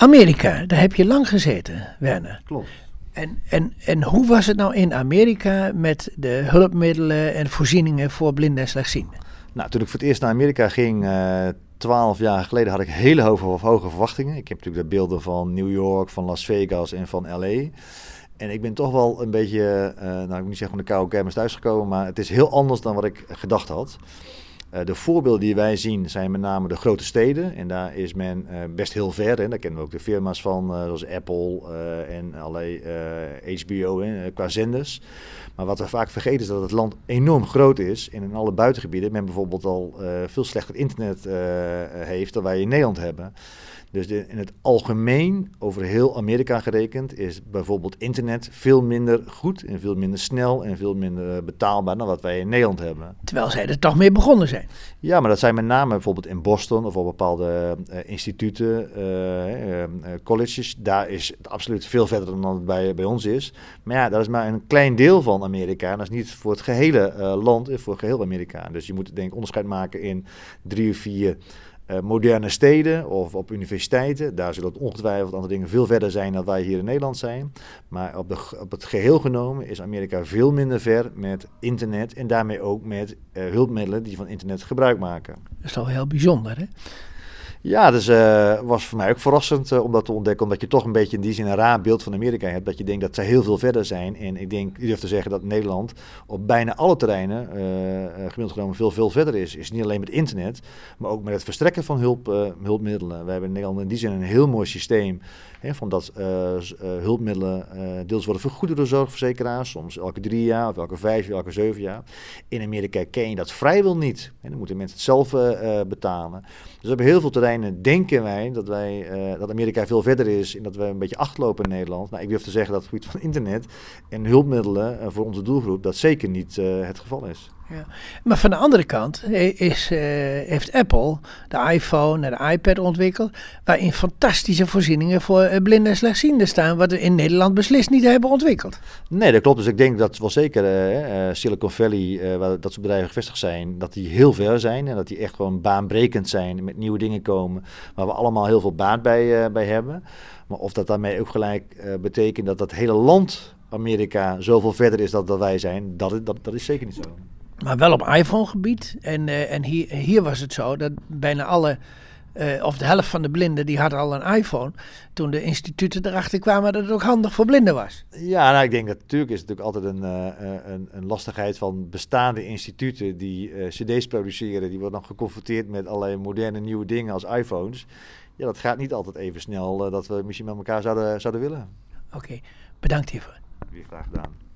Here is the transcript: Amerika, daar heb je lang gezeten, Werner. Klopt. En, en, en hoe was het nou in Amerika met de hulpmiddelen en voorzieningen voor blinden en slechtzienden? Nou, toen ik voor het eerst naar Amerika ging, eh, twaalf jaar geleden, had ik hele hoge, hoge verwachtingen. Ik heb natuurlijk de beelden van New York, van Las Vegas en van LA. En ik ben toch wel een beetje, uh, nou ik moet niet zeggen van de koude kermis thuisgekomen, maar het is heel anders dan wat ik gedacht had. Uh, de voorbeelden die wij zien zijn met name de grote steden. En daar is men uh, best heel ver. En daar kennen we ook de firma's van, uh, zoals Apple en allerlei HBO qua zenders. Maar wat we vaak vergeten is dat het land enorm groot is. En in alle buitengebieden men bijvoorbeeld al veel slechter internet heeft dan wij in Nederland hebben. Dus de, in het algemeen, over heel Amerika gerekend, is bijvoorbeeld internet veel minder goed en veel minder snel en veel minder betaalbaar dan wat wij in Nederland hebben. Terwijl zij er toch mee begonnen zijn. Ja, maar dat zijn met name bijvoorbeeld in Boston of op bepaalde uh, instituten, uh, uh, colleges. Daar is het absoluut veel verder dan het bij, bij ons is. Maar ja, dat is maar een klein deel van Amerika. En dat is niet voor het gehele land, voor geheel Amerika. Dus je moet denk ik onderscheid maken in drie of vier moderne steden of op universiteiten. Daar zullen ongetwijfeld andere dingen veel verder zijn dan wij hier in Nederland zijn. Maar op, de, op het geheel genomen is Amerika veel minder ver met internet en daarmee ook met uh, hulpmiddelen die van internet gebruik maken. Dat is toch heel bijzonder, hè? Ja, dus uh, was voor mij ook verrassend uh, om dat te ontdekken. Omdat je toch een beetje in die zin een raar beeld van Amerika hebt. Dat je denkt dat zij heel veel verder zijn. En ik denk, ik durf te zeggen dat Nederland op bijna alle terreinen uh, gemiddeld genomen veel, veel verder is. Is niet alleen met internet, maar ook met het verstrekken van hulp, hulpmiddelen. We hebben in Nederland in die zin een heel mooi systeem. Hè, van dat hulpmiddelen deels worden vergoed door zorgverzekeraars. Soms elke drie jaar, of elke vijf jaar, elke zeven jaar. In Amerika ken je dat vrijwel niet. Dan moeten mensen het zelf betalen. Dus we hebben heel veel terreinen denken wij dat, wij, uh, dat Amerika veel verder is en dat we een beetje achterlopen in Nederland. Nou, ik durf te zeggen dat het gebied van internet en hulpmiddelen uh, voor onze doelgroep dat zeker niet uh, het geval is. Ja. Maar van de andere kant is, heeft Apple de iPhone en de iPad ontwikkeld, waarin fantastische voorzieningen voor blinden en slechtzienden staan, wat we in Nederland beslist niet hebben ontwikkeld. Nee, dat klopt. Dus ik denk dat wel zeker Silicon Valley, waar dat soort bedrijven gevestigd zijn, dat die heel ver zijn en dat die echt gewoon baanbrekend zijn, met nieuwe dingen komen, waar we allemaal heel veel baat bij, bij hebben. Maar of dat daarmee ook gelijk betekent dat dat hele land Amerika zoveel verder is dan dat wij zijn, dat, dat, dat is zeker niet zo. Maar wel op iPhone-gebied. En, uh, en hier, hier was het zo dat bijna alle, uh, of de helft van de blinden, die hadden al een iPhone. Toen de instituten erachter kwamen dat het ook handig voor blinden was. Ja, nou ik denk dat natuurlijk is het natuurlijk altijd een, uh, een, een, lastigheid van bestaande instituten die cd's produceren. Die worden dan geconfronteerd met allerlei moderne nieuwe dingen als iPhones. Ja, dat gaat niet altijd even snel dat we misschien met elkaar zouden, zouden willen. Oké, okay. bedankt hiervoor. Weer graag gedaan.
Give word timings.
Amerika, 0.00 0.66
daar 0.66 0.80
heb 0.80 0.94
je 0.94 1.06
lang 1.06 1.28
gezeten, 1.28 1.96
Werner. 1.98 2.42
Klopt. 2.44 2.68
En, 3.12 3.42
en, 3.48 3.74
en 3.84 4.02
hoe 4.02 4.26
was 4.26 4.46
het 4.46 4.56
nou 4.56 4.74
in 4.74 4.94
Amerika 4.94 5.72
met 5.74 6.12
de 6.16 6.28
hulpmiddelen 6.28 7.34
en 7.34 7.48
voorzieningen 7.48 8.10
voor 8.10 8.32
blinden 8.32 8.62
en 8.62 8.68
slechtzienden? 8.68 9.18
Nou, 9.52 9.70
toen 9.70 9.80
ik 9.80 9.88
voor 9.88 9.98
het 9.98 10.08
eerst 10.08 10.20
naar 10.20 10.30
Amerika 10.30 10.68
ging, 10.68 11.04
eh, 11.04 11.48
twaalf 11.76 12.18
jaar 12.18 12.44
geleden, 12.44 12.72
had 12.72 12.80
ik 12.80 12.88
hele 12.88 13.22
hoge, 13.22 13.44
hoge 13.44 13.88
verwachtingen. 13.88 14.36
Ik 14.36 14.48
heb 14.48 14.58
natuurlijk 14.58 14.90
de 14.90 14.96
beelden 14.96 15.22
van 15.22 15.54
New 15.54 15.70
York, 15.70 16.08
van 16.08 16.24
Las 16.24 16.44
Vegas 16.44 16.92
en 16.92 17.06
van 17.06 17.38
LA. 17.38 17.68
En 18.36 18.50
ik 18.50 18.60
ben 18.60 18.74
toch 18.74 18.92
wel 18.92 19.22
een 19.22 19.30
beetje, 19.30 19.94
uh, 19.96 20.02
nou 20.02 20.22
ik 20.22 20.38
moet 20.38 20.48
niet 20.48 20.58
zeggen 20.58 20.76
van 20.76 20.78
de 20.78 20.92
koude 20.92 21.10
kermis 21.10 21.34
thuisgekomen, 21.34 21.88
maar 21.88 22.06
het 22.06 22.18
is 22.18 22.28
heel 22.28 22.50
anders 22.50 22.80
dan 22.80 22.94
wat 22.94 23.04
ik 23.04 23.24
gedacht 23.28 23.68
had. 23.68 23.98
Uh, 24.74 24.84
de 24.84 24.94
voorbeelden 24.94 25.40
die 25.40 25.54
wij 25.54 25.76
zien 25.76 26.10
zijn 26.10 26.30
met 26.30 26.40
name 26.40 26.68
de 26.68 26.76
grote 26.76 27.04
steden. 27.04 27.54
En 27.54 27.68
daar 27.68 27.96
is 27.96 28.14
men 28.14 28.46
uh, 28.50 28.58
best 28.74 28.92
heel 28.92 29.10
ver. 29.10 29.40
En 29.40 29.50
daar 29.50 29.58
kennen 29.58 29.80
we 29.80 29.84
ook 29.84 29.92
de 29.92 30.00
firma's 30.00 30.42
van, 30.42 30.70
uh, 30.70 30.84
zoals 30.84 31.06
Apple 31.06 31.62
en 32.08 32.34
allerlei 32.34 32.82
HBO 33.64 34.04
qua 34.34 34.48
zenders. 34.48 35.00
Maar 35.54 35.66
wat 35.66 35.78
we 35.78 35.88
vaak 35.88 36.10
vergeten 36.10 36.40
is 36.40 36.46
dat 36.46 36.62
het 36.62 36.70
land 36.70 36.94
enorm 37.06 37.46
groot 37.46 37.78
is. 37.78 38.10
En 38.10 38.22
in 38.22 38.34
alle 38.34 38.52
buitengebieden 38.52 39.12
men 39.12 39.24
bijvoorbeeld 39.24 39.64
al 39.64 39.94
veel 40.26 40.44
slechter 40.44 40.74
internet 40.74 41.24
heeft 41.92 42.34
dan 42.34 42.42
wij 42.42 42.60
in 42.60 42.68
Nederland 42.68 42.96
hebben. 42.96 43.32
Dus 43.90 44.06
de, 44.06 44.24
in 44.28 44.38
het 44.38 44.52
algemeen, 44.60 45.52
over 45.58 45.82
heel 45.82 46.16
Amerika 46.16 46.60
gerekend, 46.60 47.18
is 47.18 47.40
bijvoorbeeld 47.50 47.96
internet 47.98 48.48
veel 48.50 48.82
minder 48.82 49.20
goed 49.26 49.64
en 49.64 49.80
veel 49.80 49.94
minder 49.94 50.18
snel 50.18 50.64
en 50.64 50.76
veel 50.76 50.94
minder 50.94 51.44
betaalbaar 51.44 51.96
dan 51.96 52.06
wat 52.06 52.20
wij 52.20 52.38
in 52.38 52.48
Nederland 52.48 52.78
hebben. 52.78 53.16
Terwijl 53.24 53.50
zij 53.50 53.66
er 53.66 53.78
toch 53.78 53.96
mee 53.96 54.12
begonnen 54.12 54.48
zijn. 54.48 54.68
Ja, 54.98 55.20
maar 55.20 55.30
dat 55.30 55.38
zijn 55.38 55.54
met 55.54 55.64
name 55.64 55.90
bijvoorbeeld 55.90 56.26
in 56.26 56.42
Boston 56.42 56.84
of 56.84 56.96
op 56.96 57.04
bepaalde 57.04 57.76
uh, 57.90 57.98
instituten, 58.04 58.90
uh, 58.96 59.80
uh, 59.80 59.86
colleges. 60.22 60.74
Daar 60.78 61.08
is 61.08 61.34
het 61.36 61.48
absoluut 61.48 61.86
veel 61.86 62.06
verder 62.06 62.40
dan 62.40 62.54
het 62.54 62.64
bij, 62.64 62.94
bij 62.94 63.04
ons 63.04 63.24
is. 63.24 63.52
Maar 63.82 63.96
ja, 63.96 64.08
dat 64.08 64.20
is 64.20 64.28
maar 64.28 64.48
een 64.48 64.66
klein 64.66 64.96
deel 64.96 65.22
van 65.22 65.42
Amerika. 65.42 65.90
En 65.90 65.98
dat 65.98 66.10
is 66.10 66.16
niet 66.16 66.34
voor 66.34 66.50
het 66.50 66.60
gehele 66.60 67.36
land, 67.42 67.70
voor 67.72 67.98
geheel 67.98 68.22
Amerika. 68.22 68.68
Dus 68.72 68.86
je 68.86 68.94
moet 68.94 69.16
denk 69.16 69.28
ik 69.28 69.34
onderscheid 69.34 69.66
maken 69.66 70.02
in 70.02 70.26
drie 70.62 70.90
of 70.90 70.96
vier 70.96 71.36
moderne 72.02 72.48
steden 72.48 73.08
of 73.08 73.34
op 73.34 73.50
universiteiten. 73.50 74.34
Daar 74.34 74.54
zullen 74.54 74.74
ongetwijfeld 74.74 75.34
andere 75.34 75.52
dingen 75.52 75.68
veel 75.68 75.86
verder 75.86 76.10
zijn 76.10 76.32
dan 76.32 76.44
wij 76.44 76.62
hier 76.62 76.78
in 76.78 76.84
Nederland 76.84 77.16
zijn. 77.16 77.52
Maar 77.88 78.18
op, 78.18 78.28
de, 78.28 78.58
op 78.60 78.70
het 78.70 78.84
geheel 78.84 79.18
genomen 79.18 79.66
is 79.66 79.82
Amerika 79.82 80.24
veel 80.24 80.52
minder 80.52 80.80
ver 80.80 81.10
met 81.14 81.46
internet 81.60 82.14
en 82.14 82.26
daarmee 82.26 82.60
ook 82.60 82.84
met 82.84 83.16
uh, 83.32 83.50
hulpmiddelen 83.50 84.02
die 84.02 84.16
van 84.16 84.28
internet 84.28 84.62
gebruik 84.62 84.98
maken. 84.98 85.34
Dat 85.34 85.64
is 85.64 85.72
toch 85.72 85.88
heel 85.88 86.06
bijzonder, 86.06 86.58
hè? 86.58 86.64
Ja, 87.62 87.90
dus 87.90 88.08
uh, 88.08 88.60
was 88.60 88.84
voor 88.84 88.98
mij 88.98 89.10
ook 89.10 89.18
verrassend 89.18 89.70
uh, 89.70 89.84
om 89.84 89.92
dat 89.92 90.04
te 90.04 90.12
ontdekken. 90.12 90.44
Omdat 90.44 90.60
je 90.60 90.66
toch 90.66 90.84
een 90.84 90.92
beetje 90.92 91.16
in 91.16 91.22
die 91.22 91.32
zin 91.32 91.46
een 91.46 91.54
raar 91.54 91.80
beeld 91.80 92.02
van 92.02 92.14
Amerika 92.14 92.48
hebt. 92.48 92.64
Dat 92.64 92.78
je 92.78 92.84
denkt 92.84 93.00
dat 93.00 93.14
zij 93.14 93.24
heel 93.24 93.42
veel 93.42 93.58
verder 93.58 93.84
zijn. 93.84 94.16
En 94.16 94.36
ik 94.36 94.50
denk, 94.50 94.78
ik 94.78 94.86
durf 94.86 95.00
te 95.00 95.08
zeggen 95.08 95.30
dat 95.30 95.42
Nederland 95.42 95.92
op 96.26 96.46
bijna 96.46 96.76
alle 96.76 96.96
terreinen 96.96 97.42
uh, 97.42 97.52
gemiddeld 98.16 98.52
genomen 98.52 98.74
veel, 98.74 98.90
veel 98.90 99.10
verder 99.10 99.34
is. 99.34 99.56
Is 99.56 99.70
niet 99.70 99.82
alleen 99.82 100.00
met 100.00 100.10
internet, 100.10 100.60
maar 100.98 101.10
ook 101.10 101.22
met 101.22 101.34
het 101.34 101.44
verstrekken 101.44 101.84
van 101.84 101.98
hulp, 101.98 102.26
hulpmiddelen. 102.62 103.24
We 103.24 103.30
hebben 103.30 103.48
in 103.48 103.54
Nederland 103.54 103.80
in 103.80 103.88
die 103.88 103.98
zin 103.98 104.10
een 104.10 104.22
heel 104.22 104.48
mooi 104.48 104.66
systeem. 104.66 105.20
Hè, 105.60 105.74
van 105.74 105.88
dat 105.88 106.12
hulpmiddelen 106.78 107.66
deels 108.06 108.24
worden 108.24 108.42
vergoed 108.42 108.76
door 108.76 108.86
zorgverzekeraars. 108.86 109.70
Soms 109.70 109.98
elke 109.98 110.20
drie 110.20 110.44
jaar, 110.44 110.68
of 110.68 110.76
elke 110.76 110.96
vijf 110.96 111.26
jaar, 111.26 111.36
elke 111.36 111.50
zeven 111.50 111.80
jaar. 111.80 112.02
In 112.48 112.62
Amerika 112.62 113.04
ken 113.10 113.28
je 113.28 113.36
dat 113.36 113.52
vrijwel 113.52 113.96
niet. 113.96 114.32
Dan 114.42 114.58
moeten 114.58 114.76
mensen 114.76 114.96
het 114.96 115.04
zelf 115.04 115.30
betalen. 115.88 116.40
Dus 116.42 116.80
we 116.80 116.88
hebben 116.88 117.06
heel 117.06 117.20
veel 117.20 117.30
terreinen 117.30 117.48
denken 117.82 118.22
wij 118.22 118.50
dat, 118.52 118.68
wij, 118.68 119.10
uh, 119.10 119.38
dat 119.38 119.50
Amerika 119.50 119.86
veel 119.86 120.02
verder 120.02 120.28
is 120.28 120.56
en 120.56 120.62
dat 120.62 120.76
we 120.76 120.84
een 120.84 120.98
beetje 120.98 121.16
achterlopen 121.16 121.64
in 121.64 121.70
Nederland. 121.70 122.10
Nou, 122.10 122.22
ik 122.22 122.28
durf 122.28 122.42
te 122.42 122.50
zeggen 122.50 122.72
dat 122.72 122.80
het 122.80 122.90
gebied 122.90 123.06
van 123.06 123.20
internet 123.20 123.66
en 124.08 124.24
hulpmiddelen 124.24 124.98
uh, 125.00 125.06
voor 125.08 125.24
onze 125.24 125.42
doelgroep 125.42 125.82
dat 125.82 125.96
zeker 125.96 126.28
niet 126.28 126.56
uh, 126.56 126.86
het 126.86 126.98
geval 126.98 127.24
is. 127.24 127.50
Ja. 127.68 127.86
Maar 128.24 128.36
van 128.36 128.50
de 128.50 128.56
andere 128.56 128.84
kant 128.84 129.24
is, 129.54 129.88
heeft 130.46 130.72
Apple 130.72 131.18
de 131.48 131.70
iPhone 131.72 132.26
en 132.26 132.36
de 132.38 132.52
iPad 132.52 132.78
ontwikkeld, 132.78 133.30
waarin 133.64 133.92
fantastische 133.92 134.66
voorzieningen 134.66 135.20
voor 135.20 135.48
blinden 135.62 135.90
en 135.90 135.96
slechtzienden 135.96 136.48
staan, 136.48 136.76
wat 136.76 136.90
we 136.90 137.00
in 137.00 137.14
Nederland 137.14 137.54
beslist 137.54 137.90
niet 137.90 138.04
hebben 138.04 138.30
ontwikkeld. 138.30 138.78
Nee, 139.08 139.32
dat 139.32 139.42
klopt. 139.42 139.58
Dus 139.58 139.66
ik 139.66 139.78
denk 139.78 139.98
dat 139.98 140.18
wel 140.18 140.30
zeker 140.30 141.36
Silicon 141.36 141.70
Valley, 141.70 142.38
waar 142.38 142.60
dat 142.60 142.72
soort 142.72 142.80
bedrijven 142.80 143.08
gevestigd 143.08 143.38
zijn, 143.38 143.78
dat 143.78 143.92
die 143.92 144.08
heel 144.08 144.32
ver 144.32 144.60
zijn 144.60 144.88
en 144.88 144.96
dat 144.96 145.08
die 145.08 145.18
echt 145.18 145.34
gewoon 145.34 145.60
baanbrekend 145.60 146.28
zijn, 146.28 146.64
met 146.64 146.76
nieuwe 146.76 146.98
dingen 146.98 147.22
komen, 147.22 147.39
waar 147.94 148.06
we 148.06 148.12
allemaal 148.12 148.46
heel 148.46 148.60
veel 148.60 148.74
baat 148.74 149.02
bij, 149.02 149.52
bij 149.52 149.66
hebben. 149.66 150.04
Maar 150.46 150.58
of 150.58 150.72
dat 150.72 150.86
daarmee 150.86 151.20
ook 151.20 151.28
gelijk 151.28 151.96
betekent 152.00 152.46
dat 152.46 152.58
dat 152.58 152.70
hele 152.70 152.92
land 152.92 153.54
Amerika 153.68 154.40
zoveel 154.40 154.72
verder 154.72 155.00
is 155.00 155.10
dan 155.10 155.24
dat 155.24 155.38
wij 155.38 155.58
zijn, 155.58 155.96
dat, 155.96 156.26
dat, 156.26 156.36
dat 156.42 156.54
is 156.54 156.64
zeker 156.64 156.86
niet 156.86 156.94
zo. 156.94 157.16
Maar 157.64 157.76
wel 157.76 157.92
op 157.92 158.06
iPhone-gebied. 158.06 158.96
En, 159.00 159.28
uh, 159.28 159.52
en 159.52 159.64
hier, 159.64 159.88
hier 159.88 160.22
was 160.22 160.40
het 160.40 160.52
zo 160.52 160.76
dat 160.76 160.92
bijna 161.06 161.44
alle, 161.44 161.78
uh, 162.34 162.64
of 162.64 162.78
de 162.78 162.84
helft 162.84 163.08
van 163.08 163.22
de 163.22 163.30
blinden, 163.30 163.66
die 163.66 163.78
hadden 163.78 163.98
al 163.98 164.14
een 164.14 164.36
iPhone. 164.36 164.72
Toen 165.12 165.30
de 165.30 165.42
instituten 165.42 166.06
erachter 166.06 166.38
kwamen 166.38 166.72
dat 166.72 166.82
het 166.82 166.92
ook 166.92 167.02
handig 167.02 167.32
voor 167.32 167.44
blinden 167.44 167.74
was. 167.74 168.04
Ja, 168.10 168.52
nou 168.52 168.64
ik 168.64 168.70
denk 168.70 168.86
dat 168.86 168.98
natuurlijk 168.98 169.30
is 169.30 169.40
het 169.40 169.48
natuurlijk 169.48 169.76
altijd 169.76 169.94
een, 169.94 170.02
uh, 170.02 170.72
een, 170.72 170.88
een, 170.90 171.06
lastigheid 171.06 171.58
van 171.58 171.88
bestaande 171.90 172.46
instituten 172.46 173.16
die 173.16 173.68
cd's 173.68 174.06
produceren. 174.06 174.68
Die 174.68 174.78
worden 174.78 175.00
dan 175.00 175.08
geconfronteerd 175.08 175.68
met 175.68 175.86
allerlei 175.86 176.16
moderne 176.16 176.60
nieuwe 176.60 176.84
dingen 176.84 177.12
als 177.12 177.24
iPhones. 177.24 177.86
Ja, 178.36 178.46
dat 178.46 178.58
gaat 178.58 178.78
niet 178.78 178.92
altijd 178.92 179.16
even 179.16 179.40
snel 179.40 179.90
dat 179.90 180.06
we 180.06 180.22
misschien 180.24 180.46
met 180.46 180.56
elkaar 180.56 180.82
zouden, 180.82 181.20
zouden 181.20 181.42
willen. 181.42 181.68
Oké, 182.06 182.16
okay. 182.16 182.42
bedankt 182.80 183.10
hiervoor. 183.10 183.38
Weer 183.70 183.84
graag 183.84 184.04
gedaan. 184.04 184.49